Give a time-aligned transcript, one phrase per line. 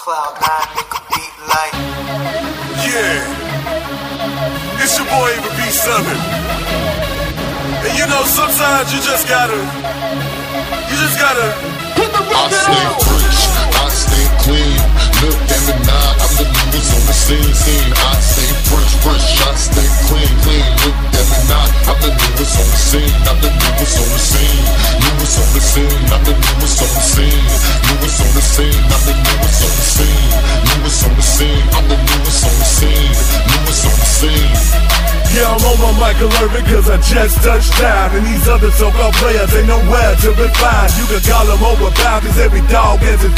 [0.00, 1.76] Cloud nine, nigga beat like.
[2.88, 3.20] Yeah.
[4.80, 6.16] It's your boy Aaron B Southern.
[7.84, 9.60] And you know, sometimes you just gotta.
[10.88, 11.52] You just gotta.
[11.52, 12.89] I stay fresh,
[35.90, 38.14] I'm Michael Irvin cause I just touched down.
[38.14, 40.94] And these other so-called players ain't nowhere to be found.
[40.94, 43.30] You can call them over cause every dog has a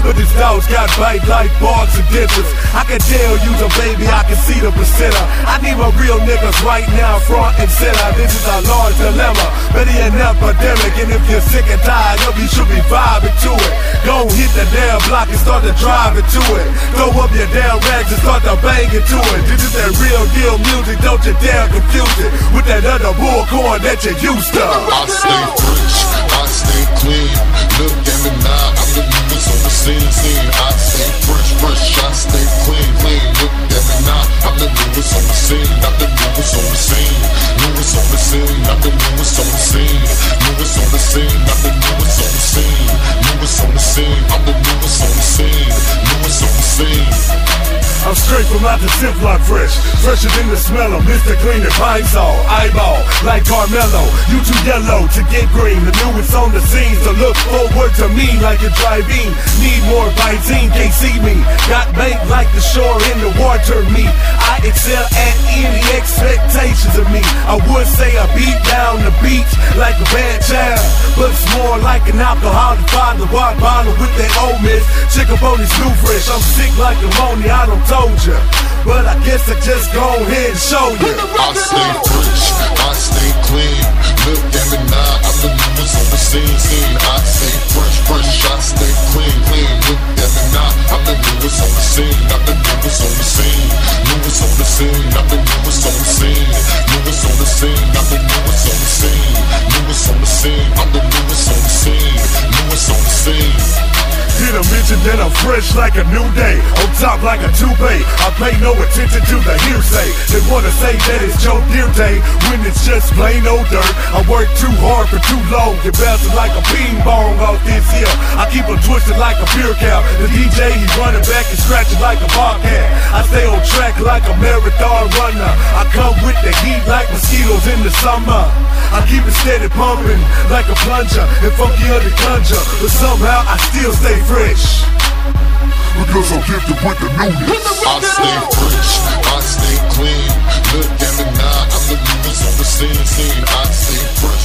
[0.00, 4.08] But this dog's got bite like barks and dentures I can tell you's a baby,
[4.08, 7.99] I can see the placenta I need my real niggas right now, front and center
[9.84, 13.52] better an epidemic And if you're sick and tired of you should be vibing to
[13.56, 17.48] it Go hit the damn block and start to drive into it Throw up your
[17.56, 21.22] damn rags and start to bang into it This is that real deal music, don't
[21.24, 24.64] you damn confuse it with that other bullcorn that you used to.
[24.64, 27.49] I stay fresh, I stay clean.
[43.50, 45.74] Newest on the scene, I'm the newest on the scene.
[46.06, 47.50] Newest on the scene.
[48.06, 49.74] I'm straight from out the Ziploc fresh,
[50.06, 51.34] fresher than the smell of Mr.
[51.42, 54.06] Clean and Sol, eyeball like Carmelo.
[54.30, 55.82] You too yellow to get green.
[55.82, 59.34] The newest on the scene, so look forward to me like a driving.
[59.58, 61.34] Need more Visine, can't see me.
[61.66, 63.82] Got bait like the shore in the water.
[63.90, 65.82] Me, I excel at any
[66.60, 67.20] expectations of me.
[67.48, 70.84] I would say I beat down the beach like a bad child,
[71.16, 73.26] but it's more like an alcoholic father.
[73.32, 74.84] Water bottle with that old miss.
[75.14, 76.28] Chicken bone new fresh.
[76.28, 77.52] I'm sick like ammonia.
[77.52, 78.36] I don't told ya.
[78.84, 81.12] But I guess I just go ahead and show you.
[81.12, 82.44] I stay fresh,
[82.80, 83.84] I stay clean.
[84.24, 85.89] Look at me now, I'm the newest
[105.00, 106.60] That I'm fresh like a new day?
[106.84, 108.04] On top like a toupee.
[108.20, 110.12] I pay no attention to the hearsay.
[110.28, 112.20] They wanna say that it's Joe Deer Day
[112.52, 113.92] when it's just plain old dirt.
[114.12, 115.80] I work too hard for too long.
[115.80, 118.12] Get bouncing like a ping pong off this hill.
[118.90, 120.02] I twisted like a beer cow.
[120.18, 122.90] The DJ, he's running back and scratching like a bobcat.
[123.14, 125.52] I stay on track like a marathon runner.
[125.78, 128.50] I come with the heat like mosquitoes in the summer.
[128.90, 130.18] I keep it steady pumping
[130.50, 132.58] like a plunger and funky under conjure.
[132.82, 134.82] But somehow I still stay fresh.
[136.02, 137.62] Because I'm gifted with the newness.
[137.86, 140.30] I stay fresh, I stay clean.
[140.74, 143.06] Look at me now, I'm the newest on the scene.
[143.06, 143.38] scene.
[143.38, 144.39] I stay fresh,